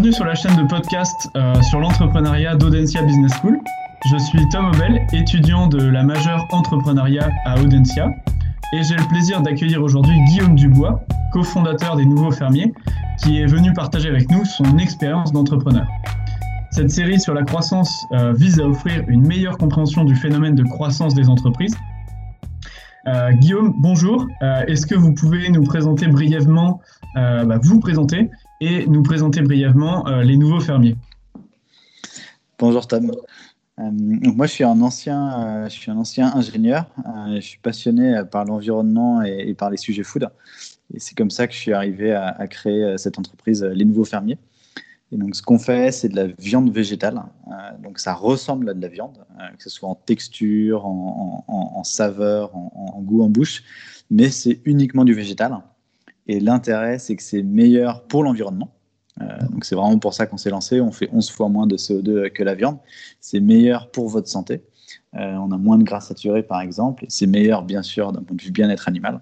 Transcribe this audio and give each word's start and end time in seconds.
bienvenue 0.00 0.16
sur 0.16 0.24
la 0.24 0.34
chaîne 0.34 0.56
de 0.56 0.66
podcast 0.66 1.28
euh, 1.36 1.60
sur 1.60 1.78
l'entrepreneuriat 1.78 2.56
d'Audencia 2.56 3.02
Business 3.02 3.32
School. 3.42 3.60
Je 4.10 4.16
suis 4.16 4.48
Tom 4.48 4.68
Obel, 4.68 5.06
étudiant 5.12 5.66
de 5.66 5.84
la 5.84 6.02
majeure 6.02 6.46
entrepreneuriat 6.52 7.28
à 7.44 7.60
Audencia, 7.60 8.08
et 8.72 8.82
j'ai 8.82 8.94
le 8.94 9.06
plaisir 9.08 9.42
d'accueillir 9.42 9.82
aujourd'hui 9.82 10.14
Guillaume 10.30 10.54
Dubois, 10.54 11.04
cofondateur 11.34 11.96
des 11.96 12.06
Nouveaux 12.06 12.30
Fermiers, 12.30 12.72
qui 13.22 13.40
est 13.40 13.46
venu 13.46 13.74
partager 13.74 14.08
avec 14.08 14.30
nous 14.30 14.42
son 14.46 14.78
expérience 14.78 15.32
d'entrepreneur. 15.32 15.86
Cette 16.70 16.90
série 16.90 17.20
sur 17.20 17.34
la 17.34 17.42
croissance 17.42 18.06
euh, 18.12 18.32
vise 18.32 18.58
à 18.58 18.66
offrir 18.66 19.04
une 19.06 19.26
meilleure 19.26 19.58
compréhension 19.58 20.04
du 20.04 20.16
phénomène 20.16 20.54
de 20.54 20.64
croissance 20.64 21.14
des 21.14 21.28
entreprises. 21.28 21.76
Euh, 23.06 23.32
Guillaume, 23.32 23.74
bonjour. 23.76 24.26
Est-ce 24.66 24.86
que 24.86 24.94
vous 24.94 25.12
pouvez 25.12 25.50
nous 25.50 25.62
présenter 25.62 26.06
brièvement, 26.06 26.80
bah, 27.14 27.58
vous 27.62 27.80
présenter 27.80 28.30
et 28.60 28.86
nous 28.86 29.02
présenter 29.02 29.40
brièvement 29.40 30.06
euh, 30.06 30.22
les 30.22 30.36
nouveaux 30.36 30.60
fermiers. 30.60 30.96
Bonjour 32.58 32.86
Tom. 32.86 33.10
Euh, 33.78 33.90
moi, 33.90 34.46
je 34.46 34.52
suis 34.52 34.64
un 34.64 34.82
ancien, 34.82 35.40
euh, 35.40 35.64
je 35.64 35.72
suis 35.72 35.90
un 35.90 35.96
ancien 35.96 36.34
ingénieur. 36.34 36.84
je 37.34 37.40
suis 37.40 37.58
passionné 37.58 38.20
par 38.30 38.44
l'environnement 38.44 39.22
et, 39.22 39.54
par 39.54 39.70
les 39.70 39.78
sujets 39.78 40.02
food. 40.02 40.28
Et 40.92 41.00
c'est 41.00 41.14
comme 41.16 41.30
ça 41.30 41.46
que 41.46 41.54
je 41.54 41.58
suis 41.58 41.72
arrivé 41.72 42.12
à, 42.12 42.46
créer 42.48 42.98
cette 42.98 43.18
entreprise, 43.18 43.62
Les 43.62 43.86
Nouveaux 43.86 44.04
Fermiers. 44.04 44.38
Et 45.12 45.16
donc, 45.16 45.34
ce 45.34 45.42
qu'on 45.42 45.58
fait, 45.58 45.90
c'est 45.92 46.08
de 46.08 46.16
la 46.16 46.26
viande 46.26 46.70
végétale. 46.70 47.22
donc, 47.82 47.98
ça 47.98 48.12
ressemble 48.12 48.68
à 48.68 48.74
de 48.74 48.82
la 48.82 48.88
viande, 48.88 49.24
que 49.56 49.62
ce 49.62 49.70
soit 49.70 49.88
en 49.88 49.94
texture, 49.94 50.84
en, 50.84 51.82
saveur, 51.84 52.54
en, 52.54 53.00
goût 53.00 53.22
en 53.22 53.28
bouche, 53.28 53.62
mais 54.10 54.30
c'est 54.30 54.60
uniquement 54.64 55.04
du 55.04 55.14
végétal. 55.14 55.60
Et 56.26 56.40
l'intérêt, 56.40 56.98
c'est 56.98 57.16
que 57.16 57.22
c'est 57.22 57.42
meilleur 57.42 58.04
pour 58.04 58.22
l'environnement. 58.24 58.74
Euh, 59.20 59.26
donc 59.50 59.64
c'est 59.64 59.74
vraiment 59.74 59.98
pour 59.98 60.14
ça 60.14 60.26
qu'on 60.26 60.36
s'est 60.36 60.50
lancé. 60.50 60.80
On 60.80 60.92
fait 60.92 61.08
11 61.12 61.30
fois 61.30 61.48
moins 61.48 61.66
de 61.66 61.76
CO2 61.76 62.30
que 62.30 62.42
la 62.42 62.54
viande. 62.54 62.78
C'est 63.20 63.40
meilleur 63.40 63.90
pour 63.90 64.08
votre 64.08 64.28
santé. 64.28 64.62
Euh, 65.14 65.34
on 65.34 65.50
a 65.50 65.58
moins 65.58 65.78
de 65.78 65.84
gras 65.84 66.00
saturés, 66.00 66.42
par 66.42 66.60
exemple. 66.60 67.04
C'est 67.08 67.26
meilleur, 67.26 67.62
bien 67.62 67.82
sûr, 67.82 68.12
d'un 68.12 68.22
point 68.22 68.36
de 68.36 68.42
vue 68.42 68.52
bien-être 68.52 68.88
animal. 68.88 69.20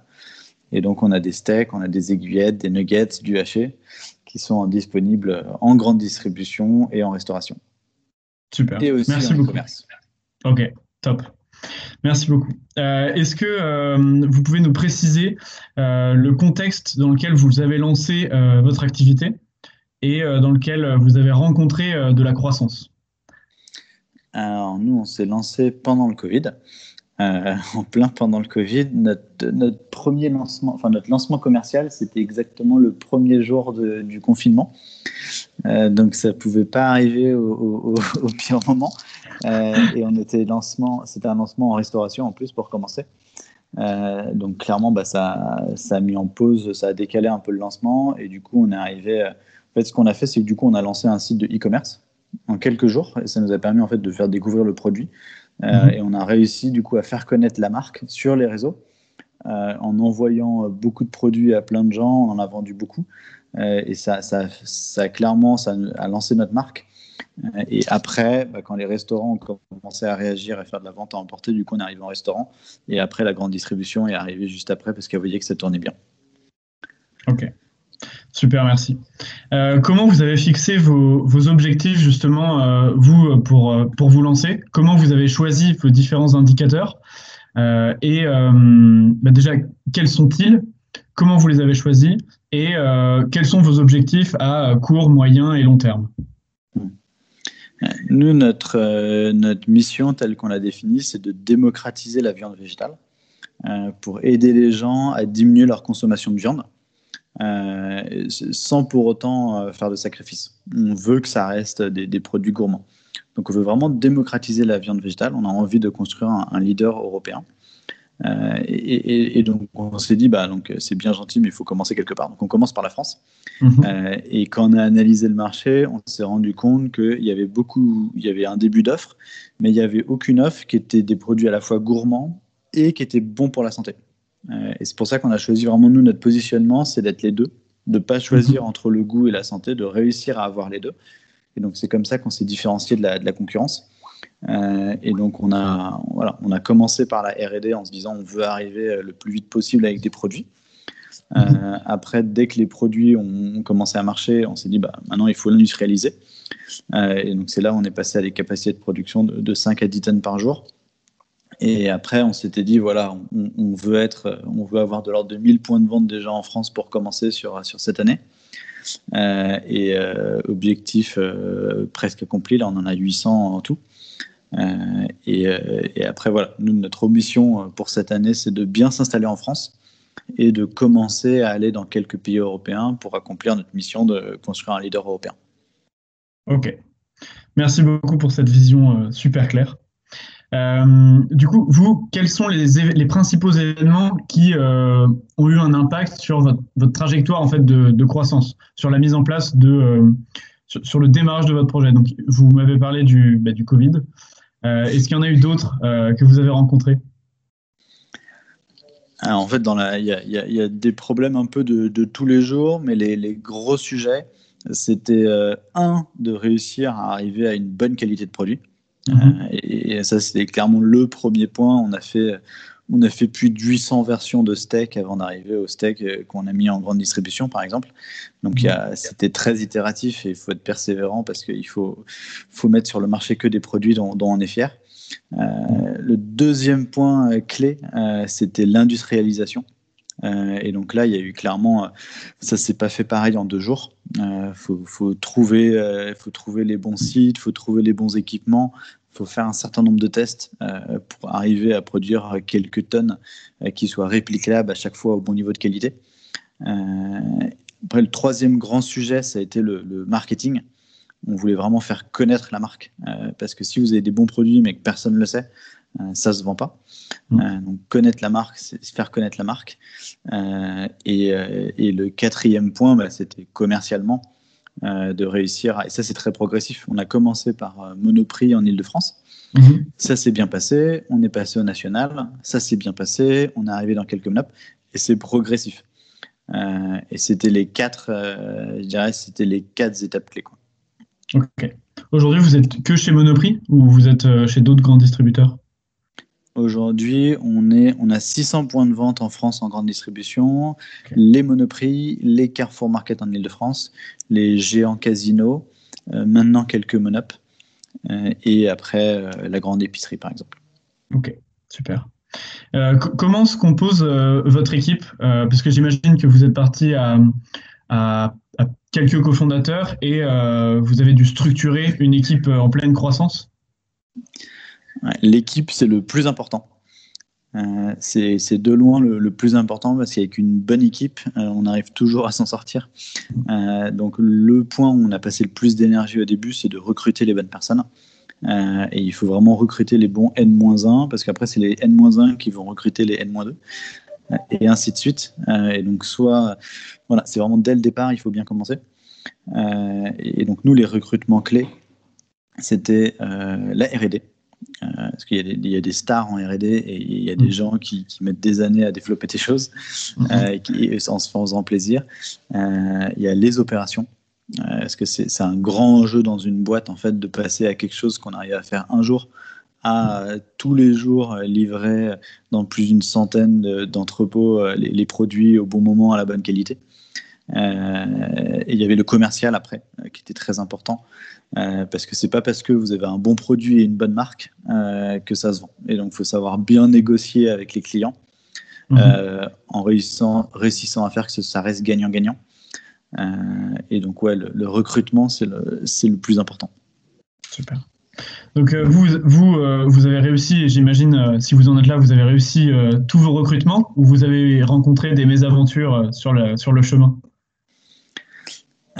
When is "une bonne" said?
217.55-217.97, 330.39-330.83, 383.85-384.13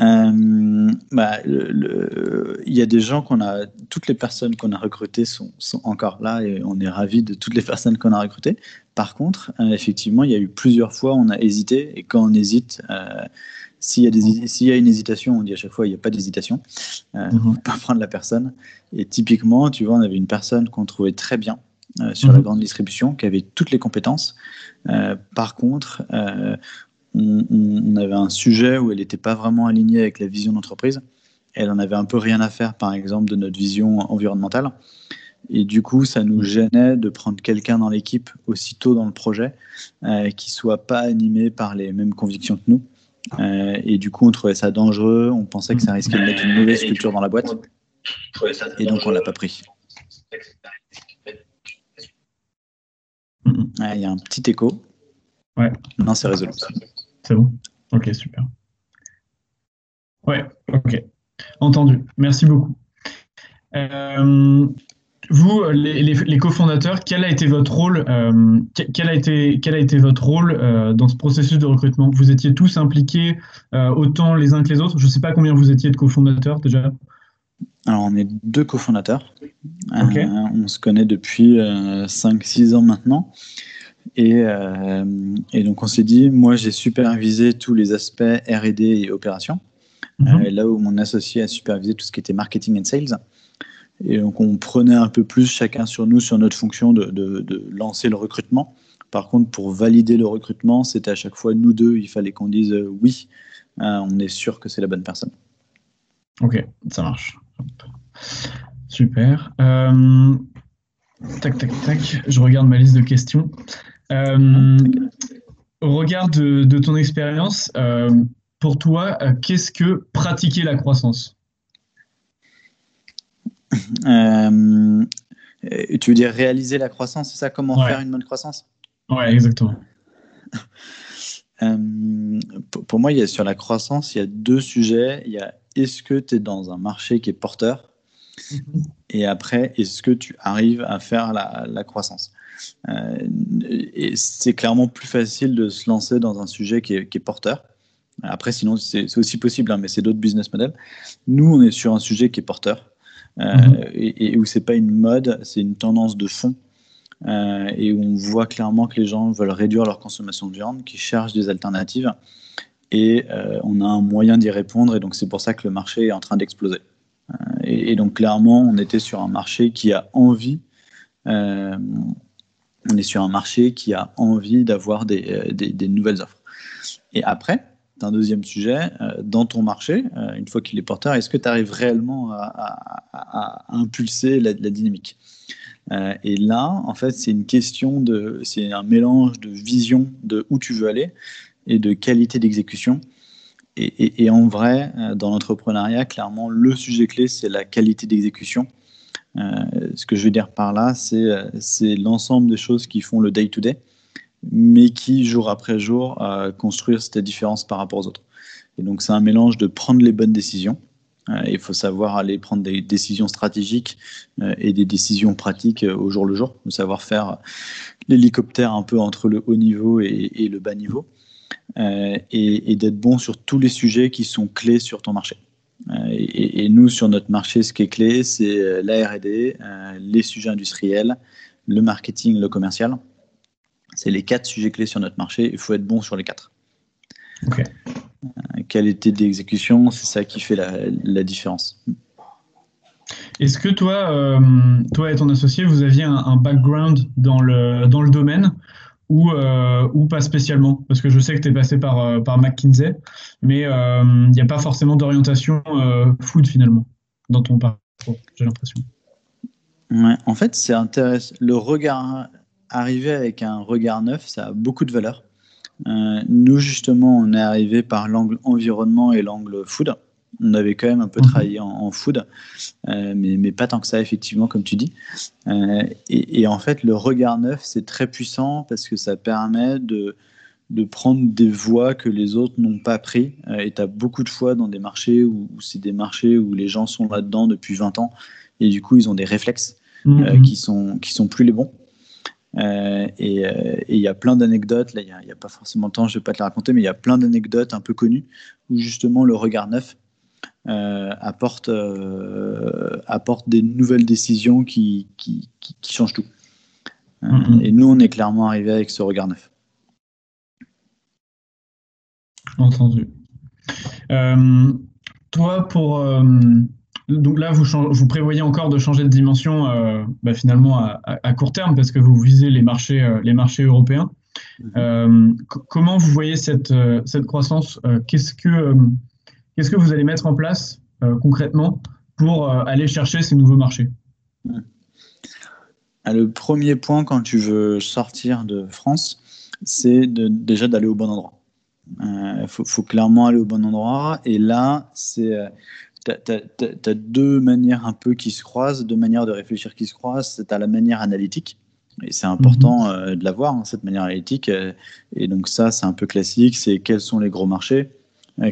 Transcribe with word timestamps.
Euh, 0.01 0.93
bah, 1.11 1.39
il 1.45 2.75
y 2.75 2.83
a 2.83 2.87
des 2.87 3.01
gens 3.01 3.23
qu'on 3.23 3.41
a, 3.41 3.67
toutes 3.89 4.07
les 4.07 4.15
personnes 4.15 4.55
qu'on 4.57 4.73
a 4.73 4.79
recrutées 4.79 5.25
sont, 5.25 5.53
sont, 5.59 5.81
encore 5.85 6.19
là 6.23 6.43
et 6.43 6.63
on 6.65 6.79
est 6.81 6.89
ravis 6.89 7.23
de 7.23 7.35
toutes 7.35 7.55
les 7.55 7.63
personnes 7.63 7.99
qu'on 7.99 8.13
a 8.13 8.21
recrutées. 8.21 8.57
Par 8.95 9.15
contre, 9.15 9.53
euh, 9.61 9.71
effectivement, 9.71 10.25
il 10.25 10.31
y 10.31 10.35
a 10.35 10.39
eu 10.39 10.49
plusieurs 10.49 10.93
fois 10.93 11.15
où 11.15 11.19
on 11.19 11.31
a 11.31 11.39
hésité 11.39 11.99
et 11.99 12.03
quand 12.03 12.23
on 12.23 12.33
hésite, 12.33 12.83
euh, 12.91 13.25
s'il 13.81 14.03
y, 14.03 14.71
a 14.71 14.77
y 14.77 14.79
une 14.79 14.89
hésitation, 14.89 15.39
on 15.39 15.43
dit 15.43 15.53
à 15.53 15.57
chaque 15.57 15.73
fois 15.73 15.87
il 15.87 15.91
n'y 15.91 15.95
a 15.95 15.99
pas 15.99 16.11
d'hésitation, 16.11 16.61
euh, 17.15 17.31
mm 17.31 17.59
pas 17.65 17.77
prendre 17.81 18.01
la 18.01 18.09
personne. 18.09 18.53
Et 18.93 19.05
typiquement, 19.05 19.71
tu 19.71 19.85
vois, 19.85 19.97
on 19.97 20.01
avait 20.01 20.17
une 20.17 20.27
personne 20.27 20.69
qu'on 20.69 20.85
trouvait 20.85 21.13
très 21.13 21.37
bien 21.37 21.59
sur 22.13 22.31
la 22.31 22.39
mhm. 22.39 22.45
grande 22.45 22.61
distribution, 22.61 23.15
qui 23.15 23.27
avait 23.27 23.41
toutes 23.41 23.71
les 23.71 23.79
compétences. 23.79 24.37
par 25.35 25.55
contre, 25.57 26.05
on, 27.15 27.97
avait 27.97 28.15
un 28.15 28.29
sujet 28.29 28.79
où 28.79 28.93
elle 28.93 28.99
n'était 28.99 29.17
pas 29.17 29.35
vraiment 29.35 29.67
alignée 29.67 30.01
avec 30.01 30.19
la 30.19 30.27
vision 30.27 30.53
d'entreprise. 30.53 31.01
Elle 31.55 31.71
en 31.71 31.79
avait 31.79 31.97
un 31.97 32.05
peu 32.05 32.19
rien 32.19 32.41
à 32.41 32.49
faire, 32.49 32.75
par 32.75 32.93
exemple, 32.93 33.31
de 33.31 33.37
notre 33.37 33.59
vision 33.59 33.99
environnementale. 34.13 34.71
Et 35.51 35.65
du 35.65 35.83
coup, 35.83 36.05
ça 36.05 36.25
nous 36.25 36.43
gênait 36.43 36.97
de 36.97 37.09
prendre 37.09 37.41
quelqu'un 37.41 37.79
dans 37.79 37.89
l'équipe 37.89 38.31
aussitôt 38.47 38.95
dans 38.95 39.07
le 39.07 39.13
projet 39.13 39.55
euh, 40.05 40.31
qui 40.31 40.51
soit 40.51 40.87
pas 40.87 41.01
animé 41.01 41.51
par 41.51 41.75
les 41.75 41.93
mêmes 41.93 42.15
convictions 42.15 42.57
que 42.57 42.63
nous. 42.67 42.83
Euh, 43.39 43.81
et 43.85 43.99
du 43.99 44.11
coup, 44.11 44.27
on 44.29 44.31
trouvait 44.31 44.55
ça 44.55 44.71
dangereux. 44.71 45.31
On 45.33 45.45
pensait 45.45 45.75
que 45.75 45.83
ça 45.83 45.93
risquait 45.93 46.19
de 46.19 46.25
mettre 46.25 46.45
une 46.45 46.55
mauvaise 46.55 46.83
culture 46.83 47.13
dans 47.13 47.21
la 47.21 47.29
boîte. 47.29 47.55
Et 48.79 48.87
donc, 48.87 49.01
on 49.07 49.11
l'a 49.11 49.23
pas 49.23 49.33
pris. 49.33 49.63
Il 53.47 54.01
y 54.01 54.05
a 54.05 54.11
un 54.11 54.17
petit 54.17 54.51
écho. 54.51 54.83
Ouais. 55.57 55.73
Non, 55.99 56.15
c'est 56.15 56.29
résolu. 56.29 56.53
C'est 57.29 57.35
bon? 57.35 57.53
Ok, 57.93 58.09
super. 58.15 58.43
Ouais, 60.27 60.47
ok. 60.73 61.05
Entendu. 61.61 62.03
Merci 62.17 62.47
beaucoup. 62.47 62.75
Euh, 63.77 64.67
vous, 65.29 65.63
les, 65.71 66.39
cofondateurs, 66.39 67.01
quel 67.05 67.25
a 67.25 67.31
été 67.31 67.47
votre 67.47 67.71
rôle 67.71 68.07
euh, 68.09 68.61
quel, 68.95 69.11
a 69.11 69.15
été, 69.15 69.61
quel 69.61 69.75
a 69.75 69.79
été 69.79 69.99
votre 69.99 70.25
rôle 70.25 70.53
euh, 70.59 70.95
dans 70.95 71.09
ce 71.09 71.17
processus 71.17 71.59
de 71.59 71.67
recrutement? 71.67 72.11
Vous 72.15 72.31
étiez 72.31 72.55
tous 72.55 72.79
impliqués 72.79 73.37
autant 73.75 74.35
les 74.35 74.55
uns 74.55 74.63
que 74.63 74.71
les 74.71 74.81
autres? 74.81 74.99
Je 74.99 75.05
ne 75.05 75.11
sais 75.11 75.21
pas 75.21 75.33
combien 75.33 75.53
vous 75.53 75.71
étiez 75.71 75.91
de 75.91 75.97
cofondateurs 75.97 76.61
déjà. 76.61 76.91
Alors, 77.85 78.05
on 78.05 78.17
est 78.17 78.27
deux 78.43 78.65
cofondateurs. 78.65 79.35
on 79.93 80.67
se 80.67 80.79
connaît 80.79 81.05
depuis 81.05 81.59
5-6 81.59 82.75
ans 82.75 82.81
maintenant. 82.81 83.31
Euh, 84.19 85.35
et, 85.53 85.63
donc 85.65 85.83
on 85.83 85.87
s'est 85.87 86.05
dit, 86.05 86.31
moi 86.31 86.57
j'ai 86.57 86.71
supervisé 86.71 87.53
tous 87.53 87.75
les 87.75 87.93
aspects 87.93 88.23
RD 88.49 88.81
et 88.81 89.11
opération, 89.11 89.61
mhm. 90.19 90.29
euh, 90.29 90.51
là 90.51 90.69
où 90.69 90.79
mon 90.79 90.99
associé 90.99 91.43
a 91.43 91.49
supervisé 91.49 91.95
tout 91.95 92.05
ce 92.05 92.13
qui 92.13 92.21
était 92.21 92.33
marketing 92.33 92.79
and 92.81 92.85
sales. 92.85 93.19
Et 94.05 94.19
donc 94.19 94.41
on 94.41 94.57
prenait 94.57 94.95
un 94.95 95.09
peu 95.09 95.25
plus 95.25 95.47
chacun 95.47 95.87
sur 95.87 96.07
nous, 96.07 96.21
sur 96.21 96.39
notre 96.39 96.57
fonction 96.57 96.93
de, 96.93 97.67
lancer 97.71 98.09
le 98.09 98.17
recrutement. 98.17 98.75
Par 99.11 99.29
contre, 99.29 99.51
pour 99.51 99.71
valider 99.73 100.17
le 100.17 100.27
recrutement, 100.27 100.85
c'était 100.85 101.11
à 101.11 101.15
chaque 101.15 101.35
fois 101.35 101.55
nous 101.55 101.73
deux, 101.73 101.97
il 101.97 102.09
fallait 102.09 102.33
qu'on 102.33 102.49
dise 102.49 102.73
euh, 102.73 102.89
oui, 103.03 103.29
on 103.79 104.19
est 104.19 104.29
sûr 104.29 104.61
que 104.61 104.69
c'est 104.69 104.81
la 104.81 104.87
bonne 104.87 105.03
personne. 105.03 105.31
Ok, 106.41 106.65
ça 106.91 107.03
marche. 107.03 107.37
Super. 108.89 109.53
Tac, 111.41 111.59
tac, 111.59 111.71
tac. 111.85 112.23
Je 112.29 112.41
regarde 112.41 112.69
ma 112.69 112.79
liste 112.79 112.95
de 112.95 113.01
questions. 113.01 113.51
Euh, 114.11 114.79
au 115.81 115.97
regard 115.97 116.29
de, 116.31 116.79
ton 116.79 116.97
expérience, 116.97 117.71
euh, 117.77 118.11
pour 118.59 118.79
toi, 118.79 119.17
euh, 119.23 119.35
qu'est-ce 119.41 119.71
que 119.71 120.09
pratiquer 120.13 120.63
la 120.63 120.77
croissance? 120.77 121.37
Tu 124.03 124.11
veux 126.11 126.15
dire 126.15 126.33
réaliser 126.33 126.79
la 126.79 126.89
croissance, 126.89 127.33
c'est 127.33 127.39
ça? 127.39 127.51
Comment 127.51 127.87
faire 127.87 128.01
une 128.01 128.11
bonne 128.11 128.25
croissance? 128.25 128.67
Ouais, 129.09 129.33
exactement. 129.33 129.77
pour 132.87 133.01
moi, 133.01 133.13
il 133.13 133.19
y 133.19 133.23
a, 133.23 133.27
sur 133.27 133.45
la 133.45 133.55
croissance, 133.55 134.15
il 134.15 134.19
y 134.19 134.21
a 134.21 134.27
deux 134.27 134.61
sujets. 134.61 135.23
Il 135.27 135.33
y 135.33 135.39
a 135.39 135.55
est-ce 135.77 136.03
que 136.03 136.19
tu 136.19 136.37
es 136.37 136.39
dans 136.39 136.73
un 136.73 136.79
marché 136.79 137.21
qui 137.21 137.31
est 137.31 137.35
porteur? 137.35 137.88
Et 139.11 139.27
après, 139.27 139.73
est-ce 139.77 140.03
que 140.03 140.11
tu 140.11 140.37
arrives 140.39 140.85
à 140.87 140.99
faire 140.99 141.33
la, 141.33 141.85
croissance? 141.85 142.33
Euh, 142.89 143.19
Et 143.71 144.17
c'est 144.17 144.55
clairement 144.55 144.89
plus 144.89 145.07
facile 145.07 145.55
de 145.55 145.69
se 145.69 145.89
lancer 145.89 146.19
dans 146.19 146.41
un 146.41 146.47
sujet 146.47 146.83
qui 146.83 146.95
est, 146.95 147.19
porteur. 147.21 147.65
Après, 148.23 148.53
sinon, 148.53 148.77
c'est 148.77 149.17
aussi 149.17 149.39
possible, 149.39 149.71
hein, 149.73 149.79
mais 149.79 149.89
c'est 149.89 150.03
d'autres 150.03 150.19
business 150.19 150.53
models. 150.53 150.75
Nous, 151.27 151.47
on 151.47 151.63
est 151.63 151.71
sur 151.71 151.95
un 151.95 152.01
sujet 152.01 152.31
qui 152.31 152.41
est 152.41 152.43
porteur 152.43 152.91
euh, 153.39 153.55
mhm. 153.55 153.85
et, 153.95 154.37
où 154.37 154.45
c'est 154.45 154.61
pas 154.61 154.75
une 154.75 154.91
mode, 154.91 155.39
c'est 155.43 155.61
une 155.61 155.77
tendance 155.77 156.17
de 156.17 156.27
fond. 156.27 156.55
Euh, 157.27 157.69
et 157.77 157.93
où 157.93 158.01
on 158.01 158.15
voit 158.15 158.47
clairement 158.47 158.87
que 158.87 159.01
les 159.01 159.07
gens 159.07 159.33
veulent 159.33 159.51
réduire 159.51 159.85
leur 159.85 159.99
consommation 159.99 160.47
de 160.47 160.53
viande, 160.53 160.85
qui 160.85 160.99
cherchent 160.99 161.33
des 161.33 161.49
alternatives 161.49 162.13
et 162.91 163.27
on 163.65 163.83
a 163.83 163.87
un 163.87 164.01
moyen 164.01 164.39
d'y 164.39 164.51
répondre 164.51 164.97
et 164.97 165.01
donc 165.01 165.15
c'est 165.15 165.29
pour 165.29 165.43
ça 165.43 165.53
que 165.53 165.67
le 165.67 165.71
marché 165.71 166.07
est 166.07 166.13
en 166.13 166.21
train 166.21 166.39
d'exploser. 166.39 166.79
Euh, 167.31 167.35
et, 167.63 167.97
donc 167.97 168.15
clairement, 168.15 168.63
on 168.63 168.77
était 168.79 168.99
sur 168.99 169.21
un 169.21 169.29
marché 169.29 169.71
qui 169.71 169.93
a 169.93 170.09
envie, 170.13 170.61
euh, 171.27 171.77
on 172.91 172.97
est 172.97 173.03
sur 173.03 173.23
un 173.23 173.29
marché 173.29 173.75
qui 173.75 173.95
a 173.95 174.13
envie 174.17 174.65
d'avoir 174.65 175.05
des, 175.05 175.53
des, 175.53 175.89
nouvelles 175.89 176.23
offres. 176.23 176.39
Et 177.13 177.23
après, 177.25 177.65
un 178.01 178.13
deuxième 178.13 178.45
sujet, 178.45 178.91
euh, 179.01 179.23
dans 179.23 179.45
ton 179.45 179.63
marché, 179.63 180.05
une 180.37 180.47
fois 180.47 180.61
qu'il 180.61 180.79
est 180.79 180.83
porteur, 180.83 181.15
est-ce 181.15 181.29
que 181.29 181.37
tu 181.37 181.49
arrives 181.49 181.73
réellement 181.73 182.33
à, 182.33 183.65
impulser 183.69 184.41
la, 184.41 184.53
dynamique? 184.53 185.17
Et 186.23 186.37
là, 186.37 186.83
en 186.85 186.95
fait, 186.95 187.13
c'est 187.13 187.31
une 187.31 187.47
question 187.47 188.01
de, 188.01 188.41
c'est 188.45 188.73
un 188.73 188.83
mélange 188.83 189.41
de 189.41 189.49
vision 189.49 190.07
de 190.23 190.47
où 190.51 190.59
tu 190.59 190.75
veux 190.75 190.87
aller 190.87 191.13
et 191.67 191.79
de 191.79 191.93
qualité 191.95 192.39
d'exécution. 192.39 193.01
Et, 193.79 194.29
en 194.31 194.49
vrai, 194.49 194.93
euh, 194.99 195.15
dans 195.15 195.31
l'entrepreneuriat, 195.31 196.05
clairement, 196.05 196.49
le 196.49 196.75
sujet 196.75 197.07
clé, 197.07 197.29
c'est 197.29 197.49
la 197.49 197.65
qualité 197.65 198.07
d'exécution. 198.07 198.67
Euh, 199.37 199.55
ce 199.95 200.05
que 200.05 200.17
je 200.17 200.25
veux 200.25 200.31
dire 200.31 200.49
par 200.49 200.73
là, 200.73 200.95
euh, 201.13 201.51
c'est 201.61 201.95
l'ensemble 201.95 202.51
des 202.51 202.57
choses 202.57 202.87
qui 202.87 203.01
font 203.01 203.21
le 203.21 203.31
day-to-day, 203.31 203.79
mais 204.51 204.91
qui, 204.91 205.25
jour 205.25 205.49
après 205.49 205.79
jour, 205.79 206.23
construisent 206.59 207.11
cette 207.13 207.19
différence 207.19 207.67
par 207.67 207.79
rapport 207.79 208.01
aux 208.01 208.07
autres. 208.07 208.23
Et 208.79 208.83
donc, 208.83 209.03
c'est 209.03 209.13
un 209.13 209.21
mélange 209.21 209.59
de 209.59 209.67
prendre 209.67 210.03
les 210.03 210.13
bonnes 210.13 210.33
décisions. 210.33 210.79
il 211.47 211.59
faut 211.59 211.73
savoir 211.73 212.17
aller 212.17 212.39
prendre 212.39 212.63
des 212.63 212.81
décisions 212.81 213.29
stratégiques 213.29 213.99
et 214.59 214.73
des 214.73 214.85
décisions 214.85 215.35
pratiques 215.35 215.85
au 215.85 216.09
jour 216.09 216.25
le 216.25 216.35
jour. 216.35 216.55
Il 216.67 216.73
savoir 216.73 217.03
faire 217.03 217.39
l'hélicoptère 218.07 218.73
un 218.73 218.85
peu 218.85 219.01
entre 219.01 219.29
le 219.29 219.43
haut 219.47 219.57
niveau 219.57 220.01
et 220.01 220.49
le 220.51 220.61
bas 220.61 220.77
niveau. 220.77 221.07
Euh, 221.79 222.19
et, 222.33 222.75
d'être 222.77 222.99
bon 222.99 223.19
sur 223.19 223.37
tous 223.37 223.59
les 223.59 223.69
sujets 223.69 224.11
qui 224.11 224.25
sont 224.25 224.49
clés 224.49 224.81
sur 224.81 225.01
ton 225.01 225.13
marché. 225.13 225.37
Euh, 225.91 225.95
et, 226.11 226.69
nous, 226.69 226.89
sur 226.89 227.09
notre 227.09 227.31
marché, 227.31 227.63
ce 227.63 227.73
qui 227.73 227.83
est 227.83 227.89
clé, 227.89 228.25
c'est 228.25 228.59
euh, 228.59 228.83
la 228.83 229.09
RD, 229.09 229.57
les 230.01 230.23
sujets 230.23 230.51
industriels, 230.51 231.17
le 231.67 231.81
marketing, 231.81 232.41
le 232.41 232.49
commercial. 232.49 232.97
C'est 233.95 234.11
les 234.11 234.23
quatre 234.23 234.47
sujets 234.47 234.71
clés 234.71 234.87
sur 234.87 234.99
notre 234.99 235.17
marché. 235.19 235.51
Il 235.53 235.59
faut 235.59 235.75
être 235.75 235.87
bon 235.87 236.03
sur 236.03 236.17
les 236.17 236.25
quatre. 236.25 236.51
qualité 238.69 239.13
d'exécution, 239.13 239.91
c'est 239.91 240.07
ça 240.07 240.25
qui 240.25 240.41
fait 240.41 240.57
la, 240.57 241.23
différence. 241.23 241.85
Est-ce 243.39 243.59
que 243.59 243.69
toi, 243.69 244.41
toi 244.95 245.13
et 245.13 245.15
ton 245.15 245.29
associé, 245.29 245.65
vous 245.65 245.83
aviez 245.83 246.03
un, 246.03 246.17
un 246.17 246.37
background 246.37 247.09
dans 247.17 247.41
le, 247.41 247.87
dans 247.87 248.03
le 248.03 248.11
domaine? 248.11 248.53
Ou, 249.09 249.31
euh, 249.31 249.89
ou 249.95 250.07
pas 250.07 250.21
spécialement 250.21 250.85
Parce 250.89 251.01
que 251.01 251.09
je 251.09 251.19
sais 251.19 251.35
que 251.35 251.41
tu 251.41 251.49
es 251.49 251.53
passé 251.53 251.79
par, 251.79 251.99
euh, 251.99 252.21
par 252.21 252.39
McKinsey, 252.39 252.97
mais 253.43 253.61
il 253.61 253.65
euh, 253.65 254.29
n'y 254.29 254.41
a 254.41 254.47
pas 254.47 254.59
forcément 254.59 254.97
d'orientation 254.97 255.63
food 256.21 256.47
finalement 256.47 256.87
dans 257.29 257.43
ton 257.43 257.59
parcours, 257.59 258.17
j'ai 258.37 258.45
l'impression. 258.45 258.81
Ouais, 259.91 260.17
en 260.27 260.35
fait, 260.35 260.55
c'est 260.55 260.75
intéressant. 260.75 261.35
Le 261.41 261.57
regard, 261.57 262.29
arriver 262.71 263.13
avec 263.13 263.43
un 263.43 263.59
regard 263.59 264.03
neuf, 264.03 264.27
ça 264.27 264.49
a 264.49 264.53
beaucoup 264.53 264.85
de 264.85 264.93
valeur. 264.93 265.25
nous, 265.87 266.59
justement, 266.59 267.19
on 267.19 267.33
est 267.33 267.41
arrivé 267.41 267.83
par 267.83 268.09
l'angle 268.09 268.39
environnement 268.45 269.13
et 269.13 269.23
l'angle 269.23 269.63
food. 269.67 269.95
On 270.41 270.55
avait 270.55 270.75
quand 270.75 270.87
même 270.87 271.01
un 271.01 271.09
peu 271.09 271.21
mhm. 271.21 271.31
travaillé 271.31 271.61
en, 271.61 271.91
food, 271.91 272.27
euh, 272.89 273.15
mais, 273.17 273.37
mais, 273.37 273.53
pas 273.53 273.67
tant 273.67 273.81
que 273.81 273.87
ça, 273.87 274.01
effectivement, 274.01 274.47
comme 274.47 274.63
tu 274.63 274.77
dis. 274.77 274.93
Euh, 275.47 275.83
et, 276.09 276.47
en 276.47 276.59
fait, 276.59 276.83
le 276.83 276.95
regard 276.95 277.39
neuf, 277.39 277.61
c'est 277.65 277.85
très 277.85 278.07
puissant 278.07 278.65
parce 278.69 278.89
que 278.89 278.97
ça 278.97 279.17
permet 279.17 279.79
de, 279.79 280.17
de 280.71 280.85
prendre 280.85 281.21
des 281.25 281.51
voies 281.51 281.95
que 281.95 282.09
les 282.09 282.37
autres 282.37 282.55
n'ont 282.59 282.79
pas 282.79 282.99
pris. 282.99 283.35
Euh, 283.49 283.59
et 283.59 283.73
tu 283.73 283.83
as 283.83 283.87
beaucoup 283.87 284.23
de 284.23 284.29
fois 284.29 284.55
dans 284.55 284.69
des 284.69 284.79
marchés 284.79 285.25
où, 285.25 285.49
c'est 285.61 285.81
des 285.81 285.93
marchés 285.93 286.39
où 286.39 286.55
les 286.55 286.69
gens 286.69 286.87
sont 286.87 287.09
là-dedans 287.09 287.47
depuis 287.47 287.75
20 287.75 287.99
ans 287.99 288.11
et 288.61 288.69
du 288.69 288.83
coup, 288.83 288.97
ils 288.97 289.09
ont 289.09 289.15
des 289.15 289.25
réflexes 289.25 289.77
mhm. 290.05 290.43
qui, 290.43 290.57
sont, 290.57 290.99
qui 290.99 291.13
sont 291.13 291.27
plus 291.27 291.45
les 291.45 291.53
bons. 291.53 291.73
et 292.59 293.45
il 293.89 294.01
y 294.01 294.09
a 294.09 294.15
plein 294.15 294.37
d'anecdotes, 294.37 294.95
là 294.95 295.01
il 295.01 295.07
n'y 295.07 295.13
a, 295.13 295.19
a, 295.33 295.37
pas 295.37 295.49
forcément 295.49 295.87
le 295.87 295.93
temps, 295.93 296.07
je 296.07 296.17
ne 296.17 296.21
vais 296.21 296.25
pas 296.25 296.33
te 296.33 296.39
les 296.39 296.45
raconter, 296.45 296.73
mais 296.73 296.81
il 296.81 296.85
y 296.85 296.89
a 296.89 296.95
plein 296.95 297.19
d'anecdotes 297.19 297.73
un 297.73 297.81
peu 297.81 297.95
connues 297.95 298.27
où 298.69 298.79
justement 298.79 299.25
le 299.25 299.35
regard 299.35 299.69
neuf, 299.69 299.97
euh, 300.69 301.11
apporte, 301.21 301.71
euh, 301.71 303.01
apporte 303.07 303.49
des 303.49 303.63
nouvelles 303.63 304.05
décisions 304.05 304.65
qui, 304.65 305.07
qui, 305.17 305.49
changent 305.83 306.13
tout. 306.13 306.27
Euh, 307.23 307.29
mm-hmm. 307.29 307.65
Et 307.65 307.73
nous, 307.73 307.89
on 307.89 307.99
est 307.99 308.11
clairement 308.11 308.49
arrivé 308.49 308.71
avec 308.71 308.91
ce 308.91 309.01
regard 309.01 309.29
neuf. 309.29 309.51
Entendu. 312.59 313.09
toi, 315.31 315.69
pour 315.69 316.05
donc 317.09 317.39
là, 317.39 317.53
vous, 317.53 317.65
vous, 317.91 318.07
prévoyez 318.07 318.43
encore 318.43 318.69
de 318.69 318.77
changer 318.77 319.05
de 319.05 319.09
dimension 319.09 320.07
bah, 320.23 320.35
finalement 320.35 320.85
à, 321.05 321.33
court 321.35 321.53
terme 321.53 321.77
parce 321.77 321.93
que 321.93 321.99
vous 321.99 322.17
visez 322.21 322.51
les 322.51 322.63
marchés, 322.63 323.21
les 323.23 323.33
marchés 323.33 323.63
européens. 323.63 324.11
Mm-hmm. 324.63 325.37
comment 325.47 325.97
vous 325.97 326.11
voyez 326.11 326.37
cette, 326.37 326.75
cette 327.07 327.25
croissance? 327.25 327.81
Qu'est-ce 328.07 328.35
que 328.35 328.75
Qu'est-ce 329.59 329.73
que 329.73 329.77
vous 329.77 329.93
allez 329.93 330.05
mettre 330.05 330.27
en 330.27 330.37
place 330.37 330.81
euh, 331.03 331.19
concrètement 331.19 331.83
pour 332.17 332.49
euh, 332.49 332.63
aller 332.67 332.87
chercher 332.87 333.23
ces 333.23 333.35
nouveaux 333.35 333.57
marchés? 333.57 333.91
Ah, 336.05 336.13
Le 336.13 336.31
premier 336.31 336.77
point 336.77 337.03
quand 337.03 337.23
tu 337.23 337.39
veux 337.39 337.81
sortir 337.81 338.45
de 338.45 338.69
France, 338.69 339.21
c'est 339.65 340.07
déjà 340.07 340.69
d'aller 340.69 340.87
au 340.87 340.95
bon 340.95 341.09
endroit. 341.09 341.43
Il 342.01 342.07
euh, 342.07 342.47
faut, 342.47 342.85
clairement 342.85 343.27
aller 343.27 343.39
au 343.39 343.45
bon 343.45 343.67
endroit. 343.67 344.21
Et 344.25 344.39
là, 344.39 344.93
c'est 344.95 345.37
tu 346.05 346.13
as, 346.13 346.95
deux 346.95 347.41
manières 347.41 347.85
un 347.85 347.95
peu 347.95 348.15
qui 348.15 348.31
se 348.31 348.45
croisent, 348.45 348.87
deux 348.87 348.95
manières 348.95 349.27
de 349.27 349.33
réfléchir 349.33 349.75
qui 349.75 349.87
se 349.87 349.95
croisent. 349.95 350.35
C'est 350.37 350.53
à 350.53 350.61
la 350.61 350.69
manière 350.69 351.01
analytique. 351.01 351.59
Et 352.05 352.13
c'est 352.13 352.29
important 352.29 352.87
mhm. 352.87 353.17
de 353.17 353.25
l'avoir, 353.25 353.55
hein, 353.55 353.65
cette 353.65 353.83
manière 353.83 354.05
analytique. 354.05 354.53
Et 355.17 355.27
donc 355.27 355.49
ça, 355.49 355.73
c'est 355.73 355.85
un 355.85 355.95
peu 355.95 356.07
classique. 356.07 356.57
C'est 356.57 356.79
quels 356.79 357.01
sont 357.01 357.19
les 357.19 357.29
gros 357.29 357.47
marchés? 357.47 357.98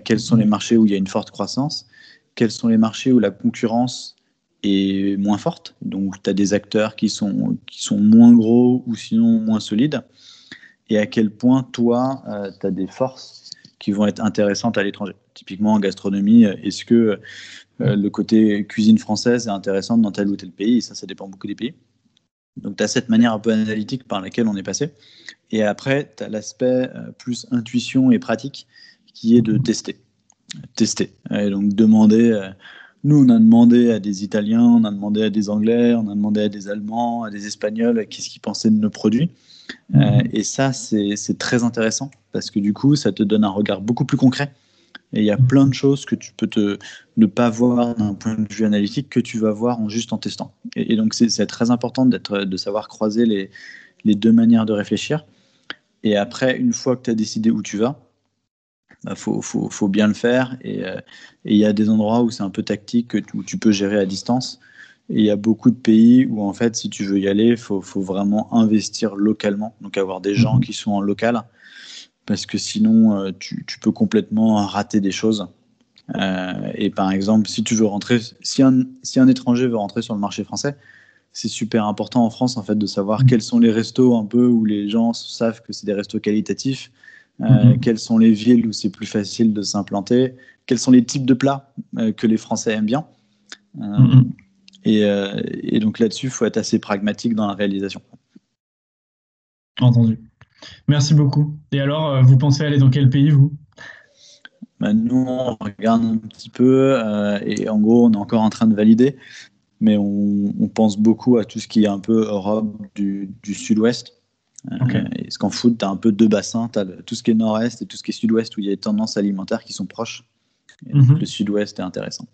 Quels 0.05 0.21
sont 0.21 0.37
les 0.37 0.45
marchés 0.45 0.76
où 0.76 0.87
il 0.87 0.93
y 0.93 0.95
a 0.95 0.99
une 0.99 1.07
forte 1.07 1.31
croissance, 1.31 1.87
quels 2.35 2.50
sont 2.50 2.69
les 2.69 2.76
marchés 2.76 3.12
où 3.12 3.19
la 3.19 3.31
concurrence 3.31 4.16
est 4.62 5.16
moins 5.19 5.38
forte, 5.38 5.76
donc 5.83 6.23
tu 6.23 6.31
as 6.31 6.33
des 6.33 6.52
acteurs 6.52 6.97
qui 6.97 7.09
sont, 7.09 7.57
qui 7.66 7.83
sont 7.83 7.99
moins 7.99 8.33
gros 8.33 8.83
ou 8.87 8.95
sinon 8.95 9.40
moins 9.40 9.61
solides, 9.61 10.02
et 10.88 10.99
à 10.99 11.07
quel 11.07 11.31
point 11.31 11.62
toi, 11.62 12.23
euh, 12.28 12.50
tu 12.61 12.66
as 12.66 12.71
des 12.71 12.87
forces 12.87 13.50
qui 13.78 13.93
vont 13.93 14.07
être 14.07 14.23
intéressantes 14.23 14.78
à 14.78 14.83
l'étranger? 14.83 15.14
Typiquement 15.35 15.75
en 15.75 15.81
gastronomie, 15.81 16.45
est-ce 16.45 16.85
que 16.85 17.21
euh, 17.81 17.97
le 17.97 18.09
côté 18.09 18.66
cuisine 18.66 18.99
française 18.99 19.49
est 19.49 19.50
intéressant 19.50 19.99
dans 19.99 20.12
tel 20.12 20.28
ou 20.28 20.37
tel 20.37 20.50
pays? 20.50 20.83
Ça, 20.83 20.95
ça 20.95 21.07
dépend 21.07 21.28
beaucoup 21.28 21.47
des 21.47 21.55
pays. 21.55 21.75
Donc 22.57 22.76
tu 22.76 22.85
as 22.85 22.88
cette 22.88 23.09
manière 23.09 23.33
un 23.33 23.38
peu 23.38 23.52
analytique 23.52 24.05
par 24.09 24.21
laquelle 24.21 24.49
on 24.49 24.57
est 24.57 24.62
passé. 24.62 24.93
Et 25.50 25.62
après, 25.62 26.12
tu 26.16 26.25
as 26.25 26.28
l'aspect 26.28 26.88
plus 27.19 27.47
intuition 27.50 28.11
et 28.11 28.19
pratique 28.19 28.66
qui 29.16 29.37
est 29.37 29.42
de 29.42 29.56
tester. 29.56 29.96
Tester. 30.76 31.11
Et 31.30 31.50
donc 31.50 31.75
demander. 31.75 32.30
Euh, 32.30 32.50
nous, 33.02 33.25
on 33.25 33.28
a 33.28 33.38
demandé 33.38 33.92
à 33.92 34.00
des 34.00 34.25
Italiens, 34.25 34.64
on 34.64 34.85
a 34.85 34.90
demandé 34.90 35.23
à 35.23 35.30
des 35.30 35.49
Anglais, 35.49 35.94
on 35.94 36.08
a 36.08 36.14
demandé 36.14 36.42
à 36.42 36.49
des 36.49 36.68
Allemands, 36.68 37.23
à 37.23 37.30
des 37.30 37.46
Espagnols, 37.46 38.04
qu'est-ce 38.08 38.28
qu'ils 38.28 38.40
pensaient 38.40 38.70
de 38.70 38.78
nos 38.78 38.90
produits. 38.90 39.30
Euh, 39.94 40.23
et 40.32 40.42
ça, 40.42 40.73
c'est 40.73 41.38
très 41.38 41.62
intéressant 41.62 42.11
parce 42.32 42.50
que 42.50 42.58
du 42.58 42.73
coup, 42.73 42.96
ça 42.96 43.12
te 43.12 43.23
donne 43.23 43.44
un 43.44 43.50
regard 43.50 43.80
beaucoup 43.80 44.04
plus 44.04 44.16
concret 44.16 44.52
Et 45.12 45.20
il 45.20 45.25
y 45.25 45.30
a 45.30 45.37
plein 45.37 45.68
de 45.68 45.75
choses 45.75 46.04
que 46.04 46.16
tu 46.16 46.32
peux 46.37 46.49
te, 46.49 46.78
ne 47.16 47.26
pas 47.26 47.49
voir 47.49 47.94
d'un 47.94 48.14
point 48.14 48.35
de 48.35 48.52
vue 48.52 48.64
analytique 48.64 49.08
que 49.08 49.20
tu 49.20 49.38
vas 49.38 49.52
voir 49.52 49.80
en 49.80 49.88
juste 49.88 50.12
en 50.12 50.18
testant. 50.18 50.52
Et, 50.75 50.96
donc, 50.96 51.14
c'est 51.14 51.46
très 51.46 51.70
important 51.70 52.06
de 52.06 52.56
savoir 52.56 52.88
croiser 52.88 53.25
les, 53.25 53.50
les, 54.04 54.16
deux 54.16 54.32
manières 54.32 54.66
de 54.66 54.73
réfléchir. 54.73 55.25
Et 56.02 56.16
après, 56.16 56.58
une 56.58 56.73
fois 56.73 56.96
que 56.96 57.02
tu 57.02 57.11
as 57.11 57.14
décidé 57.14 57.50
où 57.50 57.62
tu 57.62 57.78
vas, 57.78 58.06
bah, 59.05 59.15
faut, 59.15 59.41
faut, 59.43 59.69
faut, 59.71 59.88
bien 59.88 60.09
le 60.09 60.15
faire. 60.15 60.57
Euh, 60.65 61.00
et 61.45 61.55
il 61.55 61.57
y 61.57 61.65
a 61.65 61.73
des 61.73 61.88
endroits 61.88 62.23
où 62.23 62.31
c'est 62.31 62.43
un 62.43 62.50
peu 62.50 62.62
tactique, 62.62 63.17
où 63.35 63.43
tu 63.43 63.59
peux 63.59 63.73
gérer 63.73 63.99
à 63.99 64.07
distance. 64.07 64.61
Et 65.09 65.21
il 65.21 65.25
y 65.25 65.31
a 65.31 65.37
beaucoup 65.37 65.71
de 65.71 65.76
pays 65.76 66.26
où, 66.26 66.43
en 66.43 66.53
fait, 66.53 66.75
si 66.76 66.91
tu 66.91 67.05
veux 67.05 67.19
y 67.19 67.29
aller, 67.29 67.47
il 67.49 67.57
faut, 67.57 67.81
faut, 67.81 68.00
vraiment 68.00 68.53
investir 68.53 69.15
localement. 69.15 69.76
Donc, 69.81 69.97
avoir 69.97 70.21
des 70.21 70.35
gens 70.35 70.57
mhm. 70.57 70.61
qui 70.62 70.73
sont 70.73 70.93
en 70.93 71.00
local 71.00 71.45
parce 72.26 72.45
que 72.45 72.59
sinon, 72.59 73.17
euh, 73.17 73.31
tu, 73.38 73.65
peux 73.81 73.93
complètement 73.93 74.67
rater 74.67 75.00
des 75.00 75.12
choses. 75.12 75.49
Euh, 76.17 76.73
et 76.75 76.91
par 76.91 77.11
exemple, 77.12 77.49
si 77.49 77.62
tu 77.62 77.75
veux 77.75 77.87
rentrer, 77.87 78.19
si 78.43 78.62
un, 78.62 78.83
si 79.03 79.21
un 79.21 79.29
étranger 79.29 79.69
veut 79.69 79.76
rentrer 79.76 80.03
sur 80.03 80.15
le 80.15 80.21
marché 80.21 80.45
français, 80.45 80.76
c'est 81.33 81.49
super 81.49 81.87
important 81.87 82.25
en 82.25 82.31
France 82.31 82.57
en 82.57 82.62
fait 82.62 82.76
de 82.76 82.87
savoir 82.87 83.26
quels 83.26 83.43
sont 83.43 83.59
les 83.59 83.71
restos 83.71 84.17
un 84.17 84.25
peu 84.25 84.47
où 84.47 84.65
les 84.65 84.88
gens 84.88 85.12
savent 85.12 85.62
que 85.62 85.73
c'est 85.73 85.87
des 85.87 85.93
restos 85.93 86.19
qualitatifs, 86.19 86.91
euh, 87.40 87.64
mhm. 87.64 87.81
quelles 87.81 87.99
sont 87.99 88.19
les 88.19 88.33
villes 88.33 88.66
où 88.66 88.73
c'est 88.73 88.90
plus 88.90 89.07
facile 89.07 89.52
de 89.52 89.62
s'implanter, 89.62 90.35
quels 90.66 90.78
sont 90.78 90.90
les 90.90 91.05
types 91.05 91.26
de 91.26 91.35
plats 91.35 91.73
que 92.16 92.26
les 92.26 92.37
Français 92.37 92.73
aiment 92.73 92.87
bien? 92.87 93.07
Mhm. 93.75 94.33
et, 94.85 95.02
et, 95.62 95.81
donc 95.81 95.99
là-dessus, 95.99 96.26
il 96.26 96.33
faut 96.33 96.47
être 96.47 96.57
assez 96.57 96.78
pragmatique 96.78 97.35
dans 97.35 97.47
la 97.47 97.55
réalisation. 97.55 98.00
Entendu. 99.81 100.19
Merci 100.88 101.14
beaucoup. 101.14 101.59
Et 101.73 101.81
alors, 101.81 102.09
euh, 102.09 102.23
vous 102.23 102.38
pensez 102.38 102.64
aller 102.64 102.78
dans 102.78 102.90
quel 102.90 103.11
pays, 103.11 103.31
vous? 103.31 103.52
Bah, 104.81 104.93
Nous, 104.93 105.25
on 105.28 105.57
regarde 105.57 106.05
un 106.05 106.16
petit 106.19 106.50
peu 106.50 106.99
euh, 106.99 107.38
et 107.45 107.69
en 107.69 107.78
gros, 107.78 108.07
on 108.07 108.12
est 108.12 108.16
encore 108.16 108.43
en 108.43 108.50
train 108.50 108.66
de 108.66 108.75
valider, 108.75 109.16
mais 109.81 109.97
on, 109.99 110.69
pense 110.75 110.99
beaucoup 110.99 111.38
à 111.38 111.45
tout 111.45 111.59
ce 111.59 111.69
qui 111.69 111.85
est 111.85 111.88
un 111.88 111.99
peu 111.99 112.26
Europe 112.26 112.76
du, 112.95 113.35
sud-ouest. 113.55 114.12
Euh, 114.73 115.05
parce 115.23 115.39
qu'en 115.39 115.51
foot, 115.51 115.79
tu 115.79 115.85
as 115.85 115.89
un 115.89 115.97
peu 115.97 116.13
deux 116.13 116.29
bassins. 116.29 116.69
Tu 116.73 116.79
as 116.79 116.85
tout 116.85 117.15
ce 117.15 117.23
qui 117.23 117.31
est 117.31 117.35
nord-est 117.35 117.83
et 117.83 117.87
tout 117.87 117.97
ce 117.97 118.03
qui 118.03 118.11
est 118.11 118.15
sud-ouest 118.15 118.57
où 118.57 118.61
il 118.61 118.67
y 118.67 118.69
a 118.69 118.73
des 118.73 118.81
tendances 118.81 119.17
alimentaires 119.17 119.63
qui 119.63 119.73
sont 119.73 119.87
proches. 119.87 120.25
Mhm. 120.93 121.19
Le 121.19 121.27
sud-ouest 121.27 121.79
est 121.79 121.83
intéressant. 121.83 122.27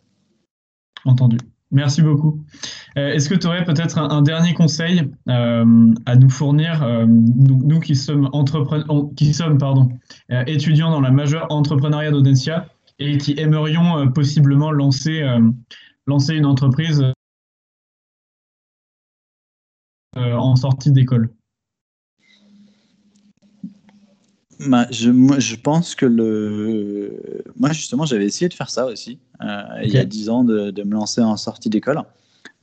Entendu. 1.05 1.38
Merci 1.73 2.02
beaucoup. 2.02 2.45
Euh, 2.99 3.14
est-ce 3.14 3.31
que 3.31 3.35
tu 3.35 3.47
aurais 3.47 3.64
peut-être 3.64 3.97
un, 3.99 4.21
dernier 4.21 4.52
conseil 4.52 5.11
euh, 5.29 5.95
à 6.05 6.17
nous 6.17 6.29
fournir, 6.29 6.83
euh, 6.83 7.07
nous, 7.09 7.81
qui 7.81 7.97
sommes, 7.97 8.29
qui 9.17 9.33
sommes 9.33 9.57
pardon, 9.57 9.88
étudiants 10.47 10.91
dans 10.91 11.00
la 11.00 11.11
majeure 11.11 11.47
entrepreneuriat 11.50 12.11
d'Audencia 12.11 12.69
et 12.99 13.17
qui 13.17 13.35
aimerions 13.38 14.12
possiblement 14.12 14.71
lancer, 14.71 15.26
lancer 16.07 16.35
une 16.35 16.45
entreprise 16.45 17.02
en 20.14 20.57
sortie 20.57 20.93
d'école? 20.93 21.31
Bah, 24.69 24.87
je, 24.90 25.11
je, 25.38 25.57
pense 25.57 25.95
que 25.95 26.07
le. 26.07 27.45
Moi, 27.57 27.73
justement, 27.73 28.04
j'avais 28.04 28.26
essayé 28.26 28.49
de 28.49 28.54
faire 28.54 28.71
ça 28.71 28.87
aussi, 28.87 29.19
euh, 29.40 29.62
il 29.83 29.90
y 29.90 29.99
a 29.99 30.04
10 30.04 30.28
ans, 30.28 30.45
de, 30.45 30.71
de, 30.71 30.83
me 30.83 30.92
lancer 30.92 31.21
en 31.21 31.37
sortie 31.37 31.71
d'école. 31.71 32.02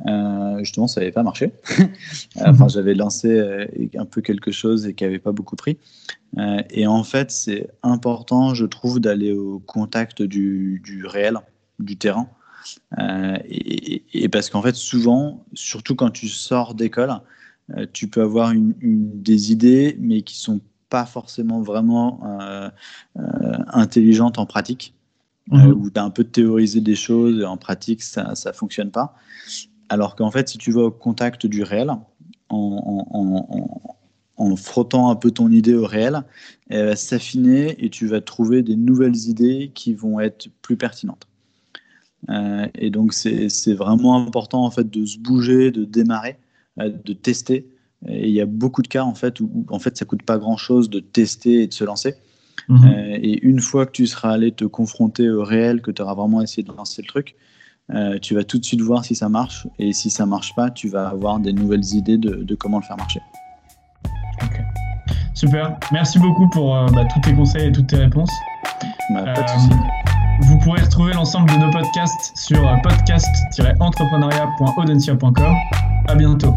Euh, 0.08 0.60
justement, 0.60 0.88
ça 0.88 1.02
n'avait 1.02 1.12
pas 1.12 1.24
marché. 1.24 1.52
enfin, 2.46 2.68
j'avais 2.68 2.94
lancé 2.94 3.28
euh, 3.28 3.66
un 3.98 4.06
peu 4.06 4.22
quelque 4.22 4.52
chose 4.52 4.86
et 4.88 4.94
qui 4.94 5.04
n'avait 5.04 5.20
pas 5.20 5.32
beaucoup 5.32 5.56
pris. 5.56 5.78
et 6.70 6.88
en 6.88 7.04
fait, 7.04 7.32
c'est 7.32 7.70
important, 7.84 8.54
je 8.54 8.66
trouve, 8.66 9.00
d'aller 9.00 9.32
au 9.32 9.60
contact 9.60 10.22
du, 10.22 10.82
du, 10.84 11.06
réel, 11.06 11.38
du 11.80 11.98
terrain. 11.98 12.30
Et, 13.00 14.04
et, 14.14 14.30
parce 14.30 14.50
qu'en 14.50 14.62
fait, 14.62 14.76
souvent, 14.76 15.44
surtout 15.54 15.96
quand 15.96 16.12
tu 16.12 16.28
sors 16.28 16.76
d'école, 16.76 17.14
tu 17.94 18.08
peux 18.08 18.22
avoir 18.22 18.52
une, 18.52 18.74
une, 18.82 19.22
des 19.22 19.52
idées, 19.52 19.98
mais 20.00 20.22
qui 20.22 20.38
sont 20.38 20.60
pas 20.90 21.06
forcément 21.06 21.62
vraiment 21.62 22.20
euh, 22.24 22.70
euh, 23.18 23.58
intelligente 23.68 24.40
en 24.40 24.46
pratique, 24.46 24.94
euh, 25.54 25.58
mhm. 25.58 25.72
où 25.74 25.90
tu 25.90 26.00
as 26.00 26.04
un 26.04 26.10
peu 26.10 26.24
théorisé 26.24 26.82
des 26.82 26.96
choses 26.96 27.40
et 27.40 27.46
en 27.46 27.58
pratique, 27.58 28.02
ça 28.02 28.34
ne 28.46 28.52
fonctionne 28.52 28.92
pas. 28.92 29.16
Alors 29.90 30.16
qu'en 30.16 30.32
fait, 30.32 30.50
si 30.50 30.58
tu 30.58 30.72
vas 30.72 30.84
au 30.84 30.92
contact 30.92 31.46
du 31.46 31.64
réel, 31.64 31.92
en, 32.50 33.06
en, 34.38 34.56
frottant 34.56 35.12
un 35.12 35.16
peu 35.16 35.32
ton 35.32 35.52
idée 35.52 35.76
au 35.76 35.86
réel, 35.86 36.24
elle 36.70 36.88
va 36.88 36.96
s'affiner 36.96 37.84
et 37.84 37.90
tu 37.90 38.08
vas 38.08 38.22
trouver 38.22 38.64
des 38.64 38.76
nouvelles 38.76 39.28
idées 39.28 39.72
qui 39.76 39.94
vont 39.94 40.20
être 40.20 40.50
plus 40.62 40.78
pertinentes. 40.78 41.28
et 42.30 42.90
donc, 42.90 43.14
c'est 43.14 43.74
vraiment 43.74 44.16
important 44.16 44.66
en 44.66 44.72
fait 44.72 44.90
de 44.90 45.06
se 45.06 45.20
bouger, 45.20 45.72
de 45.72 45.86
démarrer, 45.86 46.38
de 46.78 47.14
tester 47.14 47.68
et 48.08 48.28
il 48.28 48.34
y 48.34 48.42
a 48.42 48.46
beaucoup 48.46 48.82
de 48.82 48.88
cas 48.88 49.04
en 49.04 49.14
fait 49.14 49.40
où, 49.40 49.66
en 49.70 49.80
fait 49.80 49.98
ça 49.98 50.06
coûte 50.06 50.24
pas 50.24 50.38
grand 50.38 50.58
chose 50.58 50.90
de 50.90 51.00
tester 51.00 51.64
et 51.64 51.68
de 51.68 51.74
se 51.74 51.84
lancer. 51.84 52.16
Mhm. 52.68 52.86
Euh, 52.86 53.18
et 53.22 53.46
une 53.46 53.60
fois 53.60 53.86
que 53.86 53.92
tu 53.92 54.08
seras 54.08 54.32
allé 54.32 54.52
te 54.52 54.66
confronter 54.66 55.30
au 55.30 55.44
réel, 55.44 55.82
que 55.82 55.92
tu 55.92 56.02
auras 56.02 56.14
vraiment 56.14 56.42
essayé 56.42 56.64
de 56.64 56.72
lancer 56.72 57.02
le 57.02 57.08
truc, 57.08 57.36
euh, 57.92 58.20
tu 58.20 58.36
vas 58.36 58.44
tout 58.44 58.60
de 58.60 58.66
suite 58.66 58.82
voir 58.82 59.06
si 59.06 59.16
ça 59.16 59.30
marche. 59.30 59.66
Et 59.80 59.94
si 59.94 60.10
ça 60.10 60.26
marche 60.26 60.54
pas, 60.56 60.70
tu 60.70 60.90
vas 60.90 61.08
avoir 61.08 61.40
des 61.40 61.54
nouvelles 61.54 61.94
idées 61.94 62.18
de, 62.18 62.56
comment 62.56 62.80
le 62.80 62.84
faire 62.84 62.98
marcher. 62.98 63.22
Super. 65.34 65.78
Merci 65.92 66.20
beaucoup 66.20 66.48
pour 66.50 66.76
euh, 66.76 66.86
bah, 66.94 67.06
tous 67.06 67.22
tes 67.22 67.34
conseils 67.34 67.70
et 67.70 67.72
toutes 67.72 67.88
tes 67.88 67.96
réponses. 67.98 68.30
Bah, 69.14 69.24
pas 69.34 69.42
de 69.42 69.50
soucis. 69.50 69.70
Vous 70.42 70.58
pourrez 70.60 70.82
retrouver 70.82 71.14
l'ensemble 71.14 71.50
de 71.50 71.56
nos 71.58 71.72
podcasts 71.72 72.38
sur 72.38 72.62
podcast-entrepreneuriat.audencia.com. 72.84 75.56
À 76.08 76.16
bientôt. 76.16 76.54